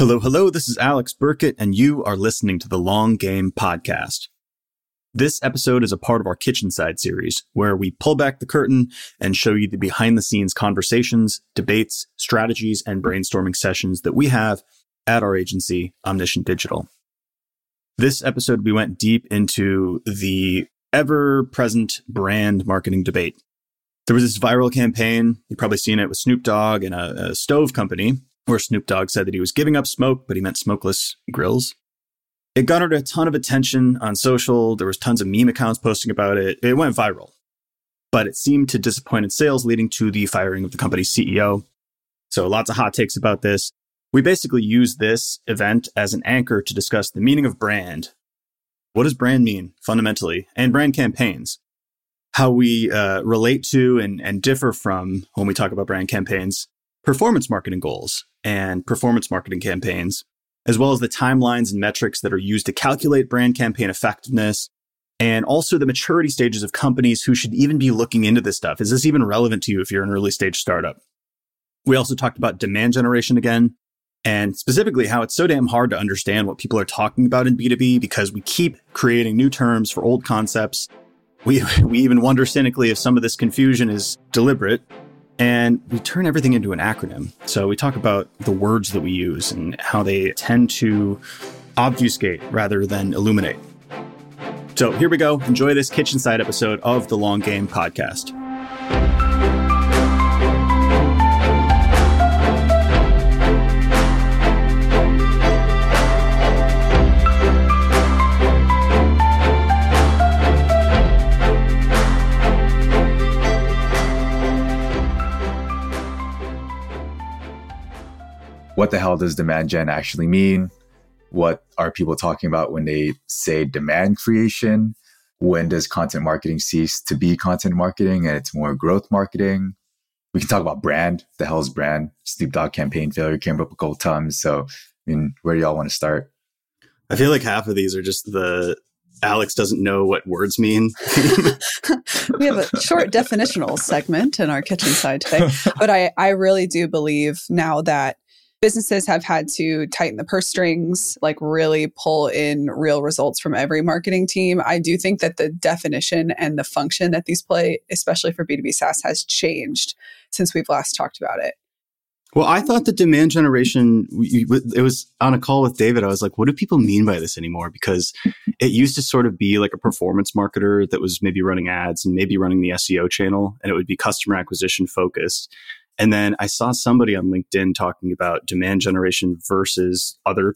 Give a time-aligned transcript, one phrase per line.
[0.00, 0.48] Hello, hello.
[0.48, 4.28] This is Alex Birkett, and you are listening to the Long Game Podcast.
[5.12, 8.46] This episode is a part of our Kitchen Side series, where we pull back the
[8.46, 8.88] curtain
[9.20, 14.28] and show you the behind the scenes conversations, debates, strategies, and brainstorming sessions that we
[14.28, 14.62] have
[15.06, 16.88] at our agency, Omniscient Digital.
[17.98, 23.42] This episode, we went deep into the ever present brand marketing debate.
[24.06, 27.34] There was this viral campaign, you've probably seen it with Snoop Dogg and a, a
[27.34, 28.14] stove company
[28.46, 31.74] where Snoop Dogg said that he was giving up smoke, but he meant smokeless grills.
[32.54, 34.74] It garnered a ton of attention on social.
[34.74, 36.58] There was tons of meme accounts posting about it.
[36.62, 37.30] It went viral,
[38.10, 41.64] but it seemed to disappoint in sales, leading to the firing of the company's CEO.
[42.28, 43.72] So lots of hot takes about this.
[44.12, 48.10] We basically use this event as an anchor to discuss the meaning of brand.
[48.92, 51.60] What does brand mean fundamentally and brand campaigns?
[52.34, 56.66] How we uh, relate to and, and differ from when we talk about brand campaigns,
[57.04, 60.24] performance marketing goals, and performance marketing campaigns,
[60.66, 64.70] as well as the timelines and metrics that are used to calculate brand campaign effectiveness,
[65.18, 68.80] and also the maturity stages of companies who should even be looking into this stuff.
[68.80, 70.98] Is this even relevant to you if you're an early stage startup?
[71.86, 73.74] We also talked about demand generation again,
[74.24, 77.56] and specifically how it's so damn hard to understand what people are talking about in
[77.56, 80.88] B2B because we keep creating new terms for old concepts.
[81.46, 84.82] We, we even wonder cynically if some of this confusion is deliberate
[85.40, 87.32] and we turn everything into an acronym.
[87.46, 91.20] So we talk about the words that we use and how they tend to
[91.76, 93.56] obfuscate rather than illuminate.
[94.76, 95.40] So here we go.
[95.40, 98.39] Enjoy this kitchen side episode of the Long Game podcast.
[118.80, 120.70] What the hell does demand gen actually mean?
[121.28, 124.94] What are people talking about when they say demand creation?
[125.38, 129.74] When does content marketing cease to be content marketing and it's more growth marketing?
[130.32, 131.26] We can talk about brand.
[131.38, 132.12] The hell's brand?
[132.24, 134.40] Snoop Dogg campaign failure came up a couple times.
[134.40, 136.32] So, I mean, where do y'all want to start?
[137.10, 138.78] I feel like half of these are just the
[139.22, 140.88] Alex doesn't know what words mean.
[142.38, 146.66] we have a short definitional segment in our kitchen side today, but I, I really
[146.66, 148.16] do believe now that
[148.60, 153.54] businesses have had to tighten the purse strings, like really pull in real results from
[153.54, 154.60] every marketing team.
[154.64, 158.74] I do think that the definition and the function that these play, especially for B2B
[158.74, 159.94] SaaS, has changed
[160.30, 161.54] since we've last talked about it.
[162.32, 166.04] Well, I thought the demand generation, it was on a call with David.
[166.04, 167.70] I was like, what do people mean by this anymore?
[167.70, 168.12] Because
[168.60, 172.04] it used to sort of be like a performance marketer that was maybe running ads
[172.04, 175.52] and maybe running the SEO channel, and it would be customer acquisition focused.
[176.00, 180.54] And then I saw somebody on LinkedIn talking about demand generation versus other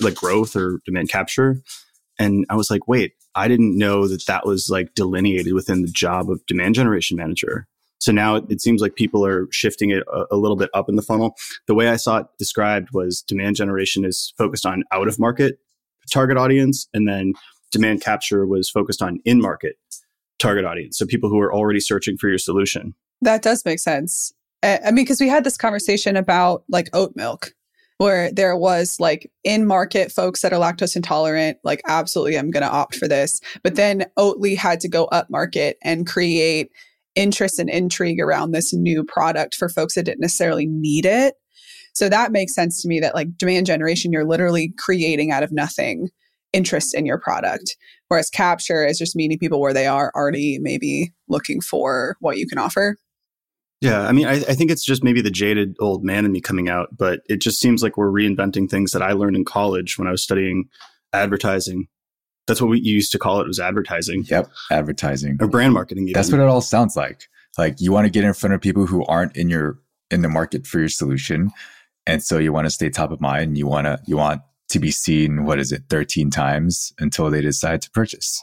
[0.00, 1.60] like growth or demand capture.
[2.18, 5.88] And I was like, wait, I didn't know that that was like delineated within the
[5.88, 7.68] job of demand generation manager.
[8.00, 10.96] So now it, seems like people are shifting it a, a, little bit up in
[10.96, 11.36] the funnel.
[11.66, 15.58] The way I saw it described was demand generation is focused on out of market
[16.10, 17.34] target audience, and then
[17.70, 19.76] demand capture was focused on in market
[20.38, 20.96] target audience.
[20.96, 22.94] So people who are already searching for your solution.
[23.20, 24.32] That does make sense.
[24.62, 27.52] I mean, because we had this conversation about like oat milk,
[27.98, 32.62] where there was like in market folks that are lactose intolerant, like, absolutely, I'm going
[32.62, 33.40] to opt for this.
[33.62, 36.70] But then Oatly had to go up market and create
[37.16, 41.34] interest and intrigue around this new product for folks that didn't necessarily need it.
[41.94, 45.50] So that makes sense to me that like demand generation, you're literally creating out of
[45.50, 46.10] nothing
[46.52, 47.76] interest in your product.
[48.06, 52.46] Whereas capture is just meeting people where they are already maybe looking for what you
[52.46, 52.96] can offer.
[53.80, 56.40] Yeah, I mean, I, I, think it's just maybe the jaded old man in me
[56.40, 59.96] coming out, but it just seems like we're reinventing things that I learned in college
[59.96, 60.68] when I was studying
[61.12, 61.86] advertising.
[62.48, 64.24] That's what we used to call it was advertising.
[64.26, 66.04] Yep, advertising or brand marketing.
[66.04, 66.14] Even.
[66.14, 67.28] That's what it all sounds like.
[67.56, 69.78] Like you want to get in front of people who aren't in your
[70.10, 71.50] in the market for your solution,
[72.06, 73.58] and so you want to stay top of mind.
[73.58, 75.44] You want to you want to be seen.
[75.44, 78.42] What is it, thirteen times until they decide to purchase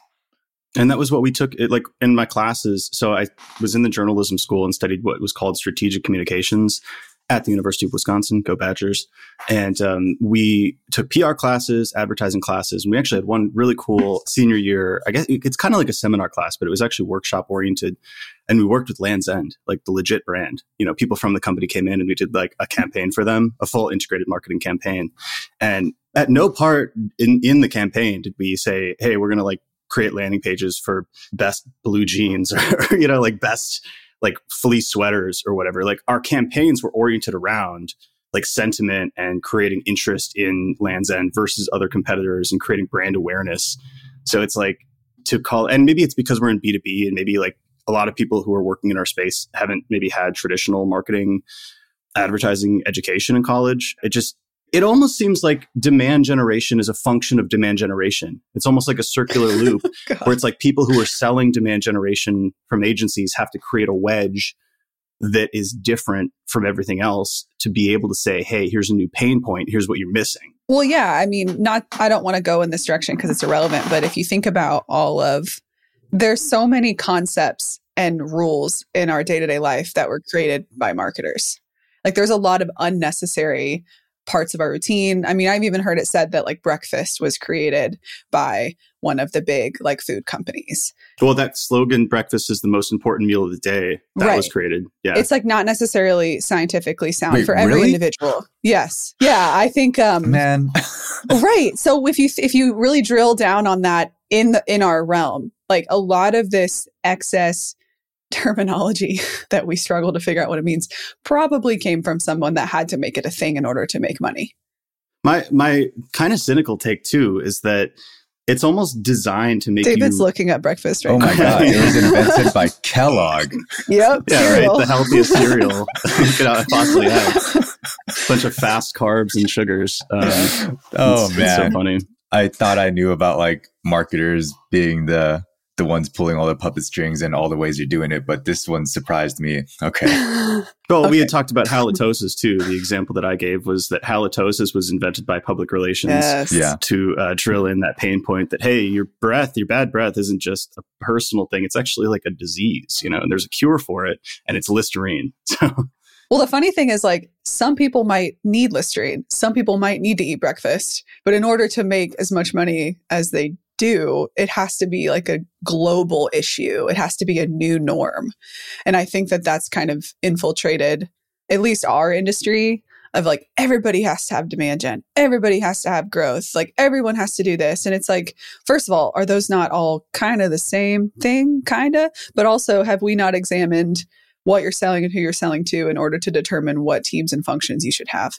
[0.78, 2.90] and that was what we took it like in my classes.
[2.94, 3.28] So i
[3.62, 6.82] was in the journalism school and studied what was called strategic communications
[7.28, 9.08] at the university of wisconsin go badgers.
[9.50, 14.22] And um, we took pr classes advertising classes and we actually had one really cool
[14.28, 15.02] senior year.
[15.08, 17.98] I guess it's kind of like a seminar class but it was actually workshop oriented.
[18.48, 20.64] And we worked with lands end like the legit brand.
[20.78, 23.24] You know people from the company came in and we did like a campaign for
[23.24, 25.10] them a full integrated marketing campaign.
[25.60, 29.44] And at no part in, in the campaign did we say hey we're going to
[29.44, 32.52] like create landing pages for best blue jeans
[32.92, 33.86] or, you know, like best
[34.22, 35.84] like fleece sweaters or whatever.
[35.84, 37.94] Like our campaigns were oriented around
[38.34, 43.78] like sentiment and creating interest in Land's End versus other competitors and creating brand awareness.
[44.26, 44.80] So it's like
[45.26, 47.58] to call, and maybe it's because we're in B2B and maybe like
[47.88, 51.42] a lot of people who are working in our space haven't maybe had traditional marketing
[52.18, 53.96] advertising education in college.
[54.04, 54.36] It just,
[54.76, 58.42] it almost seems like demand generation is a function of demand generation.
[58.56, 59.84] It's almost like a circular loop
[60.24, 63.94] where it's like people who are selling demand generation from agencies have to create a
[63.94, 64.54] wedge
[65.22, 69.08] that is different from everything else to be able to say, hey, here's a new
[69.08, 69.70] pain point.
[69.72, 70.54] Here's what you're missing.
[70.68, 71.14] Well, yeah.
[71.14, 74.04] I mean, not, I don't want to go in this direction because it's irrelevant, but
[74.04, 75.62] if you think about all of,
[76.12, 80.66] there's so many concepts and rules in our day to day life that were created
[80.78, 81.62] by marketers.
[82.04, 83.86] Like there's a lot of unnecessary
[84.26, 85.26] parts of our routine.
[85.26, 88.00] I mean, I've even heard it said that like breakfast was created
[88.32, 90.94] by one of the big like food companies.
[91.22, 94.38] Well, that slogan, breakfast is the most important meal of the day, that right.
[94.38, 94.86] was created.
[95.04, 95.14] Yeah.
[95.16, 97.94] It's like not necessarily scientifically sound Wait, for every really?
[97.94, 98.46] individual.
[98.64, 99.14] Yes.
[99.22, 99.52] Yeah.
[99.54, 100.72] I think, um, man.
[101.30, 101.72] right.
[101.76, 105.52] So if you, if you really drill down on that in the, in our realm,
[105.70, 107.76] like a lot of this excess
[108.36, 110.90] terminology that we struggle to figure out what it means
[111.24, 114.20] probably came from someone that had to make it a thing in order to make
[114.20, 114.56] money.
[115.24, 117.92] My my kind of cynical take too is that
[118.48, 120.24] it's almost designed to make David's you...
[120.24, 123.52] looking at breakfast right Oh my god, it was invented by Kellogg.
[123.88, 124.24] Yep.
[124.28, 124.78] Yeah, cereal.
[124.78, 124.86] right.
[124.86, 125.72] The healthiest cereal
[126.20, 127.78] you could possibly have.
[128.28, 130.00] Bunch of fast carbs and sugars.
[130.12, 130.22] Um,
[130.94, 132.00] oh it's, man, it's so funny.
[132.32, 135.44] I thought I knew about like marketers being the
[135.78, 138.46] the ones pulling all the puppet strings and all the ways you're doing it, but
[138.46, 139.64] this one surprised me.
[139.82, 140.08] Okay.
[140.90, 141.10] well, okay.
[141.10, 142.58] we had talked about halitosis too.
[142.60, 146.52] The example that I gave was that halitosis was invented by public relations yes.
[146.52, 146.76] yeah.
[146.82, 150.42] to uh, drill in that pain point that, hey, your breath, your bad breath isn't
[150.42, 151.66] just a personal thing.
[151.66, 154.70] It's actually like a disease, you know, and there's a cure for it and it's
[154.70, 155.34] Listerine.
[155.48, 155.72] So.
[156.30, 159.26] Well, the funny thing is, like, some people might need Listerine.
[159.30, 161.04] Some people might need to eat breakfast.
[161.24, 165.10] But in order to make as much money as they do, it has to be
[165.10, 166.88] like a global issue.
[166.88, 168.32] It has to be a new norm.
[168.86, 171.10] And I think that that's kind of infiltrated
[171.50, 172.84] at least our industry
[173.14, 177.16] of like everybody has to have demand gen, everybody has to have growth, like everyone
[177.16, 177.86] has to do this.
[177.86, 178.36] And it's like,
[178.66, 182.12] first of all, are those not all kind of the same thing, kind of?
[182.36, 184.06] But also, have we not examined
[184.44, 187.44] what you're selling and who you're selling to in order to determine what teams and
[187.44, 188.38] functions you should have?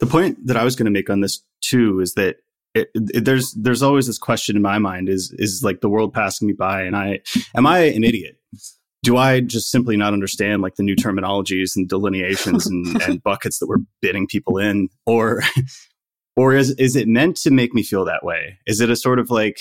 [0.00, 2.36] The point that I was going to make on this too is that
[2.74, 6.12] it, it, there's there's always this question in my mind is is like the world
[6.12, 7.20] passing me by and I
[7.56, 8.36] am I an idiot?
[9.02, 13.58] Do I just simply not understand like the new terminologies and delineations and, and buckets
[13.58, 15.42] that we're bidding people in, or
[16.36, 18.58] or is is it meant to make me feel that way?
[18.66, 19.60] Is it a sort of like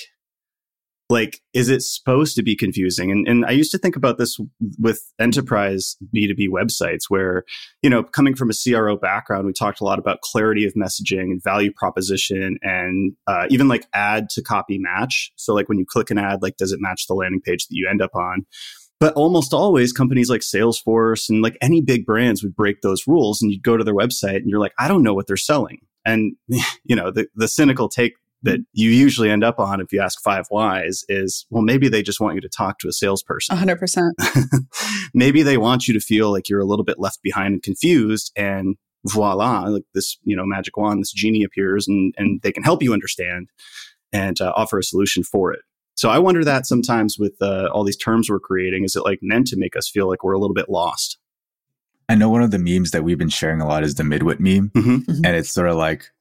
[1.10, 3.12] like is it supposed to be confusing?
[3.12, 4.40] And, and i used to think about this
[4.80, 7.44] with enterprise b2b websites where
[7.82, 11.32] you know coming from a cro background we talked a lot about clarity of messaging
[11.32, 15.32] and value proposition and uh, even like ad to copy match.
[15.36, 17.76] So like when you click an ad like does it match the landing page that
[17.76, 18.46] you end up on?
[19.00, 23.42] But almost always companies like salesforce and like any big brands would break those rules
[23.42, 25.80] and you'd go to their website and you're like i don't know what they're selling.
[26.06, 26.36] And
[26.84, 30.22] you know the, the cynical take that you usually end up on if you ask
[30.22, 34.12] five whys is well maybe they just want you to talk to a salesperson 100%
[35.14, 38.32] maybe they want you to feel like you're a little bit left behind and confused
[38.36, 38.76] and
[39.06, 42.82] voila like this you know magic wand this genie appears and and they can help
[42.82, 43.50] you understand
[44.12, 45.62] and uh, offer a solution for it
[45.96, 49.20] so i wonder that sometimes with uh, all these terms we're creating is it like
[49.22, 51.18] meant to make us feel like we're a little bit lost
[52.10, 54.40] I know one of the memes that we've been sharing a lot is the midwit
[54.40, 54.72] meme.
[54.76, 54.96] Mm-hmm.
[54.96, 55.26] Mm-hmm.
[55.26, 56.12] And it's sort of like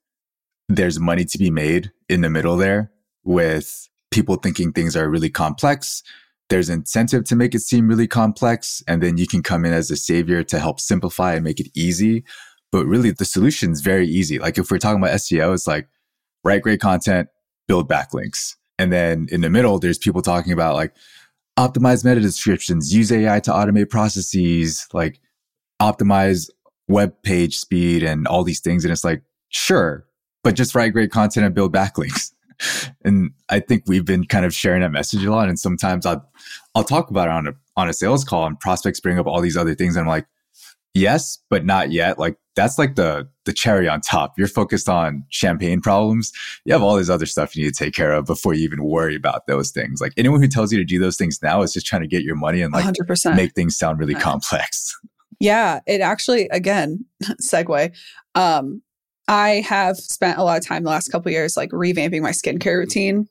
[0.69, 2.91] there's money to be made in the middle there
[3.25, 6.03] with people thinking things are really complex.
[6.49, 8.83] There's incentive to make it seem really complex.
[8.87, 11.69] And then you can come in as a savior to help simplify and make it
[11.75, 12.25] easy.
[12.71, 14.39] But really, the solution is very easy.
[14.39, 15.89] Like if we're talking about SEO, it's like
[16.45, 17.29] write great content,
[17.69, 18.57] build backlinks.
[18.79, 20.95] And then in the middle, there's people talking about like
[21.59, 25.21] optimize meta descriptions, use AI to automate processes, like
[25.81, 26.51] optimize
[26.89, 28.85] web page speed and all these things.
[28.85, 30.07] And it's like, sure,
[30.43, 32.33] but just write great content and build backlinks.
[33.05, 35.49] and I think we've been kind of sharing that message a lot.
[35.49, 36.29] And sometimes I'll
[36.75, 39.41] I'll talk about it on a on a sales call and prospects bring up all
[39.41, 39.97] these other things.
[39.97, 40.27] And I'm like,
[40.95, 42.19] yes, but not yet.
[42.19, 44.35] Like that's like the the cherry on top.
[44.39, 46.33] You're focused on champagne problems.
[46.65, 48.85] You have all this other stuff you need to take care of before you even
[48.85, 50.01] worry about those things.
[50.01, 52.23] Like anyone who tells you to do those things now is just trying to get
[52.23, 53.37] your money and like 100%.
[53.37, 54.99] make things sound really complex.
[55.41, 57.05] Yeah, it actually again
[57.43, 57.93] segue.
[58.37, 58.81] Um,
[59.29, 62.79] I have spent a lot of time the last couple years like revamping my skincare
[62.79, 63.29] routine.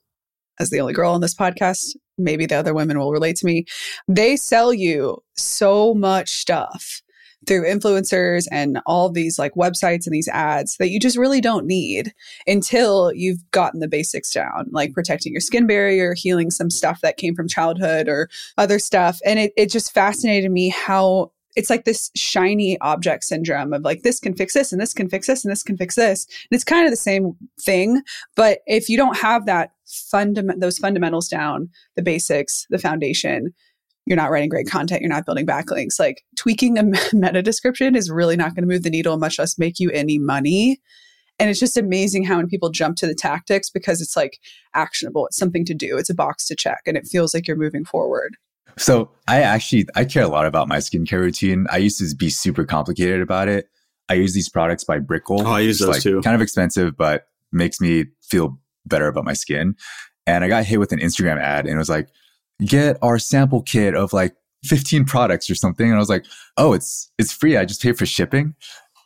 [0.60, 3.64] As the only girl on this podcast, maybe the other women will relate to me.
[4.06, 7.02] They sell you so much stuff
[7.46, 11.66] through influencers and all these like websites and these ads that you just really don't
[11.66, 12.12] need
[12.46, 17.16] until you've gotten the basics down, like protecting your skin barrier, healing some stuff that
[17.16, 19.18] came from childhood or other stuff.
[19.24, 24.02] And it, it just fascinated me how it's like this shiny object syndrome of like
[24.02, 26.26] this can fix this and this can fix this and this can fix this.
[26.26, 28.02] And it's kind of the same thing
[28.36, 33.52] but if you don't have that fundament those fundamentals down the basics the foundation
[34.06, 35.98] you're not writing great content you're not building backlinks.
[35.98, 36.82] Like tweaking a
[37.12, 40.18] meta description is really not going to move the needle much less make you any
[40.18, 40.80] money.
[41.38, 44.38] And it's just amazing how when people jump to the tactics because it's like
[44.74, 47.56] actionable it's something to do it's a box to check and it feels like you're
[47.56, 48.36] moving forward
[48.78, 51.66] so I actually I care a lot about my skincare routine.
[51.70, 53.68] I used to be super complicated about it.
[54.08, 55.46] I use these products by Brickell.
[55.46, 56.20] Oh, I use those like too.
[56.22, 59.76] Kind of expensive, but makes me feel better about my skin.
[60.26, 62.08] And I got hit with an Instagram ad and it was like,
[62.64, 65.86] get our sample kit of like 15 products or something.
[65.86, 66.24] And I was like,
[66.56, 67.56] oh, it's it's free.
[67.56, 68.54] I just pay for shipping.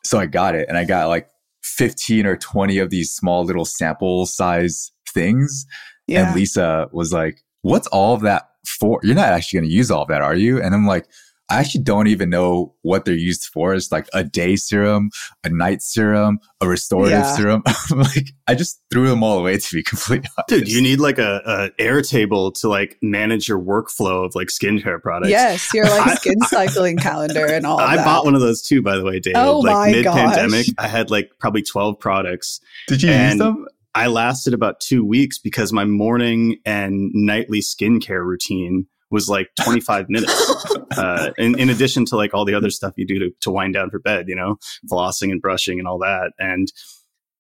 [0.05, 0.69] So I got it.
[0.69, 1.29] And I got like
[1.63, 5.67] 15 or 20 of these small little sample size things.
[6.07, 6.27] Yeah.
[6.27, 9.01] And Lisa was like, what's all of that for?
[9.03, 10.61] You're not actually going to use all of that, are you?
[10.61, 11.07] And I'm like,
[11.49, 13.73] I actually don't even know what they're used for.
[13.73, 15.11] It's like a day serum,
[15.45, 17.37] a night serum, a restorative Yeah.
[17.37, 17.63] serum.
[17.97, 20.49] like I just threw them all away to be completely honest.
[20.49, 25.01] Dude, you need like a, a Airtable to like manage your workflow of like skincare
[25.01, 25.31] products.
[25.31, 28.05] yes you're like skin cycling calendar and all of I that.
[28.05, 29.37] bought one of those too, by the way, David.
[29.37, 30.75] Oh my like mid pandemic, gosh.
[30.85, 32.59] I had like probably 12 products.
[32.89, 33.69] Did you use them?
[33.97, 40.11] I lasted about two weeks because my morning and nightly skincare routine was like 25
[40.11, 40.67] minutes.
[40.99, 43.73] Uh, in, in addition to like all the other stuff you do to, to wind
[43.73, 44.59] down for bed, you know,
[44.91, 46.33] flossing and brushing and all that.
[46.39, 46.71] And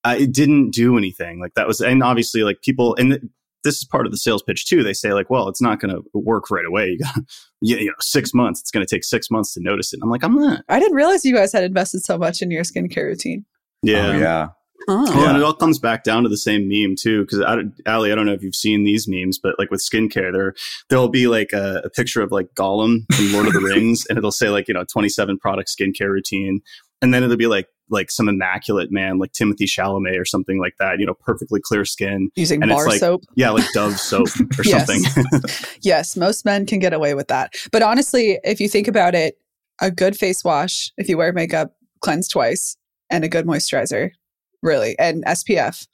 [0.02, 3.22] I, it didn't do anything like that was, and obviously like people, and th-
[3.62, 4.82] this is part of the sales pitch too.
[4.82, 6.90] They say like, well, it's not going to work right away.
[6.90, 7.16] You got,
[7.60, 8.60] you you know, six months.
[8.60, 10.00] It's going to take six months to notice it.
[10.02, 10.62] I'm like, I'm not.
[10.70, 13.44] I didn't realize you guys had invested so much in your skincare routine.
[13.82, 14.06] Yeah.
[14.06, 14.48] Oh, yeah.
[14.88, 15.04] Oh.
[15.16, 17.22] Well, and it all comes back down to the same meme too.
[17.22, 17.40] Because
[17.86, 20.54] Allie, I don't know if you've seen these memes, but like with skincare, there
[20.88, 24.16] there'll be like a, a picture of like Gollum from Lord of the Rings, and
[24.18, 26.60] it'll say like you know twenty seven product skincare routine,
[27.02, 30.74] and then it'll be like like some immaculate man like Timothée Chalamet or something like
[30.80, 30.98] that.
[30.98, 32.30] You know, perfectly clear skin.
[32.34, 33.22] Using And it's bar like- soap.
[33.36, 34.28] Yeah, like Dove soap
[34.58, 34.86] or Yes.
[34.86, 35.40] something.
[35.82, 37.52] Yes, most men can get away with that.
[37.70, 39.38] But honestly, if you think about it,
[39.80, 42.76] a good face wash, if you wear makeup, cleanse twice,
[43.08, 44.10] and a good moisturizer,
[44.66, 45.86] really, and SPF,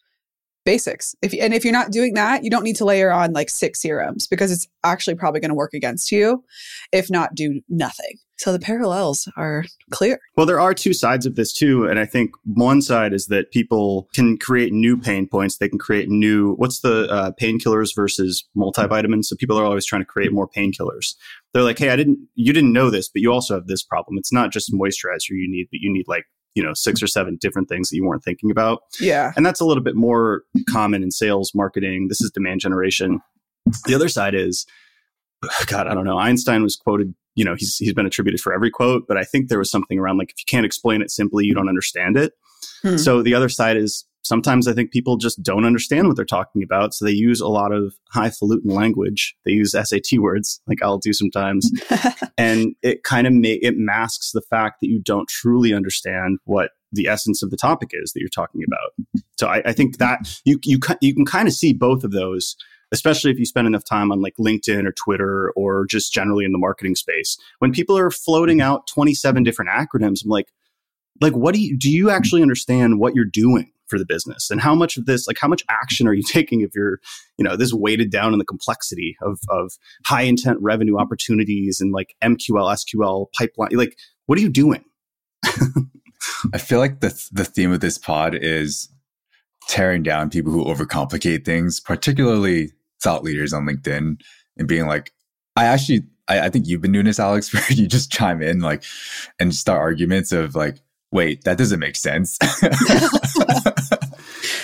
[0.65, 1.15] basics.
[1.23, 3.81] If and if you're not doing that, you don't need to layer on like six
[3.81, 6.45] serums because it's actually probably going to work against you,
[6.93, 8.17] if not do nothing.
[8.43, 10.19] So the parallels are clear.
[10.37, 11.87] Well, there are two sides of this too.
[11.87, 15.59] And I think one side is that people can create new pain points.
[15.59, 19.27] They can create new, what's the uh, painkillers versus multivitamins?
[19.27, 21.15] So people are always trying to create more painkillers.
[21.55, 24.19] They're like, hey, I didn't, you didn't know this, but you also have this problem.
[24.19, 27.39] It's not just moisturizer you need, but you need like, you know, six or seven
[27.41, 28.83] different things that you weren't thinking about.
[29.01, 29.33] Yeah.
[29.37, 32.09] And that's a little bit more common in sales marketing.
[32.09, 33.21] This is demand generation.
[33.87, 34.67] The other side is,
[35.67, 36.19] God, I don't know.
[36.19, 39.49] Einstein was quoted, you know, he's, he's been attributed for every quote, but I think
[39.49, 42.35] there was something around like, if you can't explain it simply, you don't understand it.
[42.83, 42.97] Hmm.
[42.97, 46.63] So the other side is sometimes I think people just don't understand what they're talking
[46.63, 46.95] about.
[46.95, 49.35] So they use a lot of highfalutin language.
[49.45, 51.71] They use SAT words, like I'll do sometimes
[52.39, 56.71] and it kind of ma- it masks the fact that you don't truly understand what
[56.93, 59.23] the essence of the topic is that you're talking about.
[59.39, 62.57] So I, I think that you you you can kind of see both of those,
[62.93, 66.53] especially if you spend enough time on like LinkedIn or Twitter or just generally in
[66.53, 67.37] the marketing space.
[67.59, 70.49] When people are floating out 27 different acronyms, I'm like,
[71.21, 71.91] like what do you do?
[71.91, 73.73] You actually understand what you're doing?
[73.93, 76.63] For the business, and how much of this, like how much action are you taking
[76.63, 76.99] if you're,
[77.37, 79.73] you know, this weighted down in the complexity of of
[80.07, 83.73] high intent revenue opportunities and like MQL, SQL pipeline.
[83.73, 84.83] Like, what are you doing?
[86.55, 88.89] I feel like the the theme of this pod is
[89.69, 92.73] tearing down people who overcomplicate things, particularly
[93.03, 94.21] thought leaders on LinkedIn,
[94.57, 95.13] and being like,
[95.57, 98.61] I actually, I, I think you've been doing this, Alex, where you just chime in
[98.61, 98.85] like
[99.39, 100.81] and start arguments of like,
[101.13, 102.39] wait, that doesn't make sense.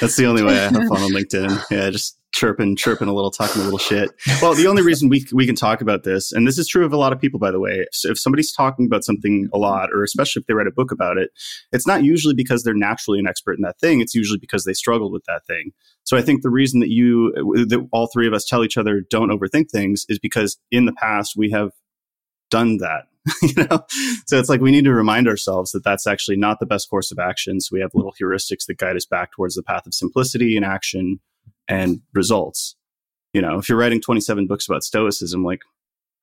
[0.01, 1.65] That's the only way I have fun on LinkedIn.
[1.71, 4.11] Yeah, just chirping, chirping a little, talking a little shit.
[4.41, 6.93] Well, the only reason we we can talk about this, and this is true of
[6.93, 7.85] a lot of people, by the way.
[7.93, 10.91] So if somebody's talking about something a lot, or especially if they write a book
[10.91, 11.31] about it,
[11.73, 14.01] it's not usually because they're naturally an expert in that thing.
[14.01, 15.73] It's usually because they struggled with that thing.
[16.05, 17.33] So I think the reason that you,
[17.69, 20.93] that all three of us tell each other don't overthink things, is because in the
[20.93, 21.73] past we have
[22.51, 23.08] done that.
[23.43, 23.85] you know,
[24.27, 27.11] so it's like we need to remind ourselves that that's actually not the best course
[27.11, 27.61] of action.
[27.61, 30.65] So we have little heuristics that guide us back towards the path of simplicity and
[30.65, 31.21] action
[31.69, 32.77] and results.
[33.33, 35.61] You know, if you're writing 27 books about stoicism, like,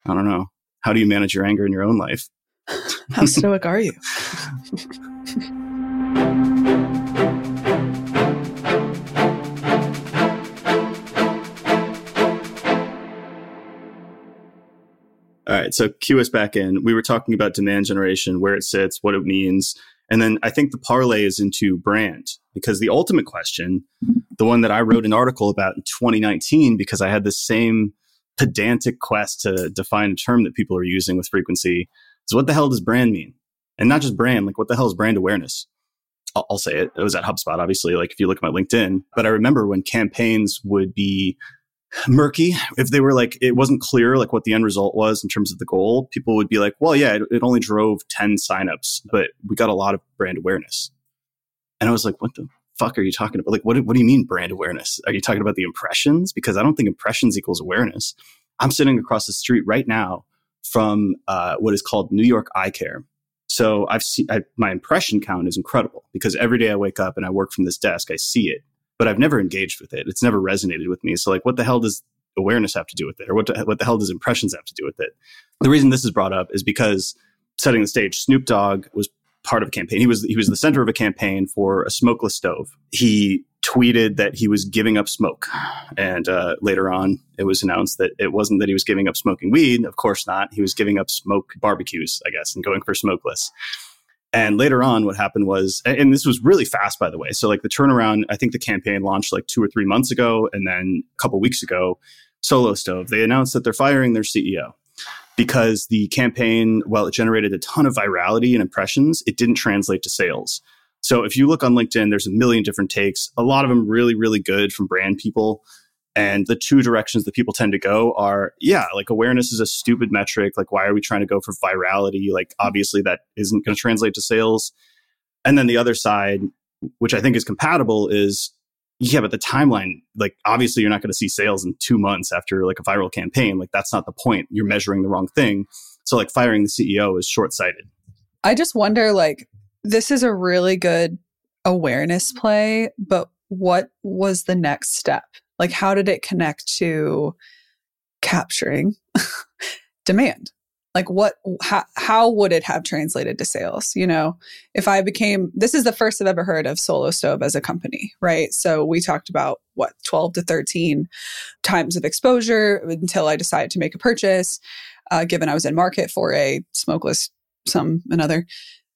[0.05, 0.47] I don't know,
[0.81, 2.27] how do you manage your anger in your own life?
[3.12, 3.93] How stoic are you?
[15.48, 16.84] All right, so cue us back in.
[16.84, 19.75] We were talking about demand generation, where it sits, what it means.
[20.10, 23.84] And then I think the parlay is into brand because the ultimate question,
[24.38, 27.94] the one that I wrote an article about in 2019, because I had the same
[28.38, 31.90] pedantic quest to define a term that people are using with frequency,
[32.28, 33.34] is what the hell does brand mean?
[33.78, 35.68] And not just brand, like what the hell is brand awareness?
[36.36, 36.92] I'll, I'll say it.
[36.96, 39.04] It was at HubSpot, obviously, like if you look at my LinkedIn.
[39.16, 41.38] But I remember when campaigns would be
[42.08, 42.54] murky.
[42.78, 45.52] If they were like, it wasn't clear like what the end result was in terms
[45.52, 49.02] of the goal, people would be like, well, yeah, it, it only drove 10 signups,
[49.12, 50.92] but we got a lot of brand awareness.
[51.80, 52.48] And I was like, what the
[52.78, 53.52] fuck are you talking about?
[53.52, 55.00] Like, what, what do you mean brand awareness?
[55.08, 56.34] Are you talking about the impressions?
[56.34, 58.16] Because I don't think impressions equals awareness.
[58.60, 60.25] I'm sitting across the street right now
[60.64, 63.04] from uh, what is called New York Eye Care.
[63.48, 67.25] So I've seen my impression count is incredible because every day I wake up and
[67.25, 68.64] I work from this desk, I see it
[68.98, 70.08] but I've never engaged with it.
[70.08, 71.16] It's never resonated with me.
[71.16, 72.04] So like, what the hell does
[72.38, 73.30] awareness have to do with it?
[73.30, 75.16] Or what, what the hell does impressions have to do with it?
[75.62, 77.16] The reason this is brought up is because
[77.58, 79.10] setting the stage, Snoop Dogg was
[79.44, 80.00] part of a campaign.
[80.00, 82.72] He was, he was the center of a campaign for a smokeless stove.
[82.92, 85.48] He tweeted that he was giving up smoke.
[85.98, 89.18] And uh, later on, it was announced that it wasn't that he was giving up
[89.18, 89.86] smoking weed.
[89.86, 90.54] Of course not.
[90.54, 93.52] He was giving up smoke barbecues, I guess, and going for smokeless.
[94.36, 97.32] And later on, what happened was, and this was really fast, by the way.
[97.32, 100.50] So, like the turnaround, I think the campaign launched like two or three months ago.
[100.51, 102.00] And then a couple weeks ago,
[102.42, 104.74] Solo Stove, they announced that they're firing their CEO
[105.38, 110.04] because the campaign, while it generated a ton of virality and impressions, it didn't translate
[110.04, 110.62] to sales.
[111.00, 113.88] So, if you look on LinkedIn, there's a million different takes, a lot of them
[113.88, 115.63] really, really good from brand people.
[116.15, 119.65] And the two directions that people tend to go are, yeah, like awareness is a
[119.65, 120.53] stupid metric.
[120.55, 122.31] Like, why are we trying to go for virality?
[122.31, 124.72] Like, obviously, that isn't going to translate to sales.
[125.43, 126.41] And then the other side,
[127.00, 128.51] which I think is compatible, is
[129.00, 132.31] yeah, but the timeline, like, obviously, you're not going to see sales in two months
[132.31, 133.57] after like a viral campaign.
[133.57, 134.48] Like, that's not the point.
[134.50, 135.66] You're measuring the wrong thing.
[136.05, 137.90] So, like, firing the CEO is short sighted.
[138.44, 139.50] I just wonder, like,
[139.83, 141.18] this is a really good
[141.66, 145.25] awareness play, but what was the next step?
[145.59, 147.35] Like, how did it connect to
[148.22, 148.96] capturing
[150.05, 150.51] demand?
[150.96, 153.91] Like, what, how, how would it have translated to sales?
[153.98, 154.37] You know,
[154.74, 157.59] if I became, this is the first I've ever heard of Solo Stove as a
[157.59, 158.53] company, right?
[158.53, 161.07] So we talked about what, 12 to 13
[161.63, 164.61] times of exposure until I decided to make a purchase,
[165.11, 167.29] uh, given I was in market for a smokeless,
[167.68, 168.46] some, another.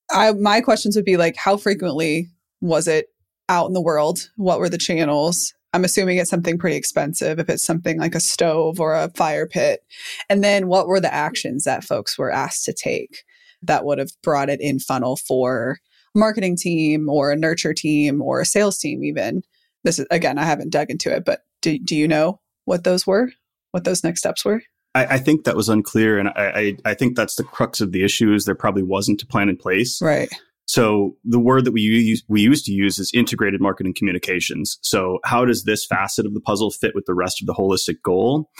[0.10, 2.30] I, my questions would be like, how frequently
[2.62, 3.08] was it
[3.50, 4.30] out in the world?
[4.38, 5.54] What were the channels?
[5.74, 9.48] I'm assuming it's something pretty expensive if it's something like a stove or a fire
[9.48, 9.82] pit.
[10.30, 13.24] And then what were the actions that folks were asked to take
[13.62, 15.78] that would have brought it in funnel for
[16.16, 19.44] a marketing team or a nurture team or a sales team even?
[19.84, 23.06] This is again, I haven't dug into it, but do, do you know what those
[23.06, 23.32] were?
[23.72, 24.64] What those next steps were?
[24.96, 27.92] I, I think that was unclear, and I, I, I think that's the crux of
[27.92, 28.34] the issue.
[28.34, 30.30] Is there probably wasn't a plan in place, right?
[30.70, 34.78] So the word that we use, we used to use is integrated marketing communications.
[34.84, 38.04] So how does this facet of the puzzle fit with the rest of the holistic
[38.04, 38.52] goal?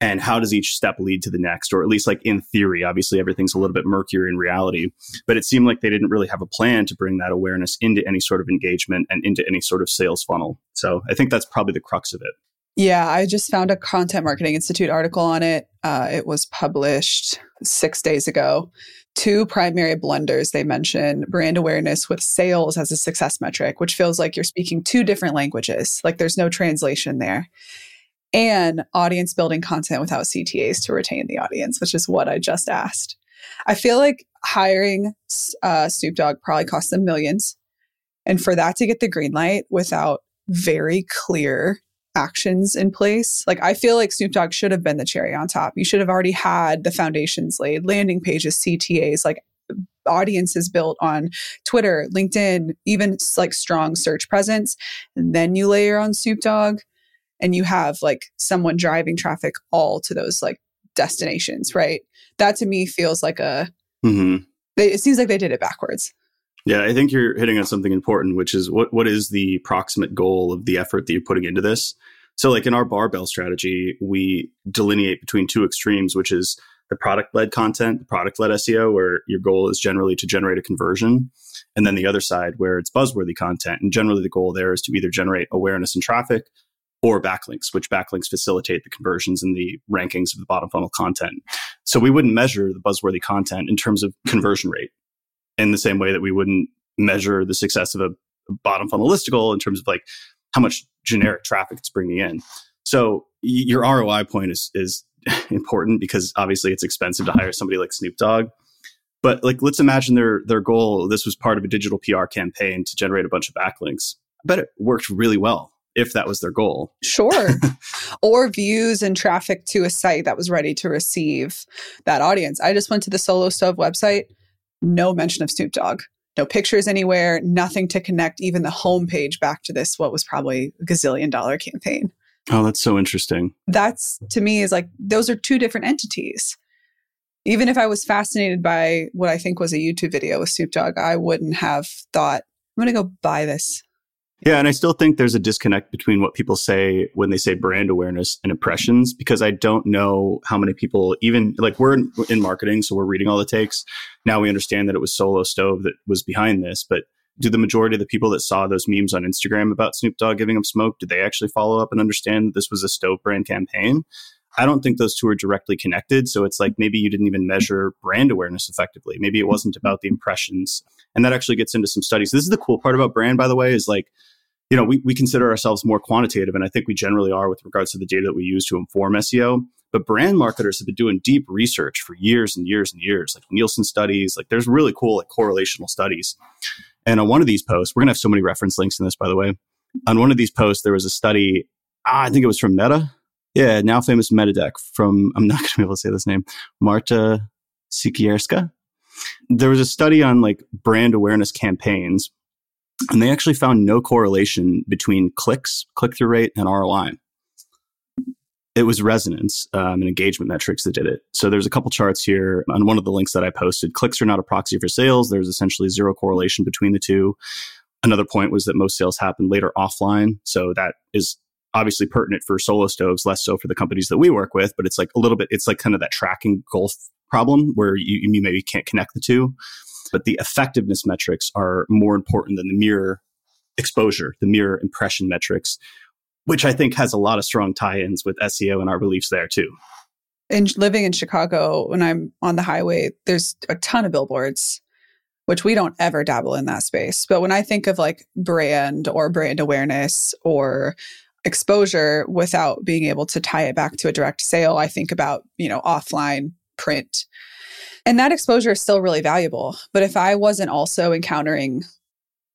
[0.00, 1.74] And how does each step lead to the next?
[1.74, 4.92] Or at least like in theory, obviously everything's a little bit murkier in reality,
[5.26, 8.02] but it seemed like they didn't really have a plan to bring that awareness into
[8.08, 10.58] any sort of engagement and into any sort of sales funnel.
[10.72, 12.32] So I think that's probably the crux of it.
[12.76, 15.68] Yeah, I just found a Content Marketing Institute article on it.
[15.82, 18.70] Uh, it was published six days ago
[19.18, 24.16] two primary blunders they mention brand awareness with sales as a success metric, which feels
[24.16, 27.48] like you're speaking two different languages, like there's no translation there.
[28.32, 32.68] And audience building content without CTAs to retain the audience, which is what I just
[32.68, 33.16] asked.
[33.66, 35.14] I feel like hiring
[35.64, 37.56] uh, Snoop Dogg probably cost them millions.
[38.24, 41.80] And for that to get the green light without very clear
[42.14, 43.44] actions in place.
[43.46, 45.72] Like I feel like Snoop Dogg should have been the cherry on top.
[45.76, 49.38] You should have already had the foundations laid, landing pages, CTAs, like
[50.06, 51.30] audiences built on
[51.64, 54.76] Twitter, LinkedIn, even like strong search presence.
[55.16, 56.80] And then you layer on Snoop Dogg
[57.40, 60.60] and you have like someone driving traffic all to those like
[60.96, 62.00] destinations, right?
[62.38, 63.68] That to me feels like a,
[64.04, 64.38] mm-hmm.
[64.76, 66.12] it seems like they did it backwards.
[66.68, 70.14] Yeah, I think you're hitting on something important, which is what what is the proximate
[70.14, 71.94] goal of the effort that you're putting into this?
[72.36, 77.34] So, like in our barbell strategy, we delineate between two extremes, which is the product
[77.34, 81.30] led content, the product led SEO, where your goal is generally to generate a conversion.
[81.74, 83.80] And then the other side, where it's buzzworthy content.
[83.80, 86.48] And generally, the goal there is to either generate awareness and traffic
[87.00, 91.42] or backlinks, which backlinks facilitate the conversions and the rankings of the bottom funnel content.
[91.84, 94.90] So we wouldn't measure the buzzworthy content in terms of conversion rate.
[95.58, 98.10] In the same way that we wouldn't measure the success of a
[98.62, 100.02] bottom funnel listicle in terms of like
[100.54, 102.40] how much generic traffic it's bringing in.
[102.84, 105.04] So your ROI point is is
[105.50, 108.48] important because obviously it's expensive to hire somebody like Snoop Dogg.
[109.22, 112.84] But like let's imagine their their goal this was part of a digital PR campaign
[112.84, 114.14] to generate a bunch of backlinks.
[114.40, 116.94] I bet it worked really well if that was their goal.
[117.02, 117.50] Sure.
[118.22, 121.66] or views and traffic to a site that was ready to receive
[122.04, 122.60] that audience.
[122.60, 124.26] I just went to the Solo Stove website,
[124.82, 126.02] no mention of Snoop Dogg.
[126.36, 130.72] No pictures anywhere, nothing to connect even the homepage back to this, what was probably
[130.80, 132.12] a gazillion dollar campaign.
[132.50, 133.54] Oh, that's so interesting.
[133.66, 136.56] That's to me is like those are two different entities.
[137.44, 140.70] Even if I was fascinated by what I think was a YouTube video with Snoop
[140.70, 142.42] Dogg, I wouldn't have thought,
[142.76, 143.82] I'm going to go buy this.
[144.46, 147.54] Yeah, and I still think there's a disconnect between what people say when they say
[147.54, 152.12] brand awareness and impressions because I don't know how many people even like we're in,
[152.28, 153.84] in marketing, so we're reading all the takes.
[154.24, 157.04] Now we understand that it was Solo Stove that was behind this, but
[157.40, 160.38] do the majority of the people that saw those memes on Instagram about Snoop Dogg
[160.38, 163.18] giving him smoke, did they actually follow up and understand that this was a Stove
[163.22, 164.04] brand campaign?
[164.56, 166.28] I don't think those two are directly connected.
[166.28, 169.16] So it's like maybe you didn't even measure brand awareness effectively.
[169.18, 170.82] Maybe it wasn't about the impressions.
[171.14, 172.30] And that actually gets into some studies.
[172.30, 174.06] This is the cool part about brand, by the way, is like,
[174.70, 177.64] you know, we, we consider ourselves more quantitative, and I think we generally are with
[177.64, 179.64] regards to the data that we use to inform SEO.
[179.90, 183.44] But brand marketers have been doing deep research for years and years and years, like
[183.50, 184.34] Nielsen studies.
[184.36, 186.36] Like there's really cool like correlational studies.
[187.06, 189.16] And on one of these posts, we're gonna have so many reference links in this,
[189.16, 189.56] by the way.
[190.06, 191.66] On one of these posts, there was a study.
[192.06, 193.10] Ah, I think it was from Meta.
[193.54, 196.44] Yeah, now famous Metadeck from I'm not gonna be able to say this name,
[196.80, 197.48] Marta
[197.90, 198.70] Sikierska.
[199.48, 202.30] There was a study on like brand awareness campaigns,
[203.10, 207.12] and they actually found no correlation between clicks, click through rate, and ROI
[208.78, 211.22] it was resonance um, and engagement metrics that did it.
[211.32, 213.94] So there's a couple charts here on one of the links that I posted.
[213.94, 215.30] Clicks are not a proxy for sales.
[215.30, 217.36] There's essentially zero correlation between the two.
[218.04, 220.38] Another point was that most sales happen later offline.
[220.44, 221.36] So that is
[221.74, 224.86] obviously pertinent for solo stoves, less so for the companies that we work with, but
[224.86, 226.94] it's like a little bit, it's like kind of that tracking gulf
[227.30, 229.54] problem where you, you maybe can't connect the two.
[230.10, 233.20] But the effectiveness metrics are more important than the mere
[233.76, 235.78] exposure, the mere impression metrics,
[236.46, 239.28] which I think has a lot of strong tie ins with SEO and our beliefs
[239.28, 239.70] there too.
[240.48, 244.80] In living in Chicago, when I'm on the highway, there's a ton of billboards,
[245.44, 247.26] which we don't ever dabble in that space.
[247.26, 250.96] But when I think of like brand or brand awareness or
[251.48, 255.42] exposure without being able to tie it back to a direct sale, I think about,
[255.56, 257.24] you know, offline print.
[258.06, 259.76] And that exposure is still really valuable.
[259.92, 261.82] But if I wasn't also encountering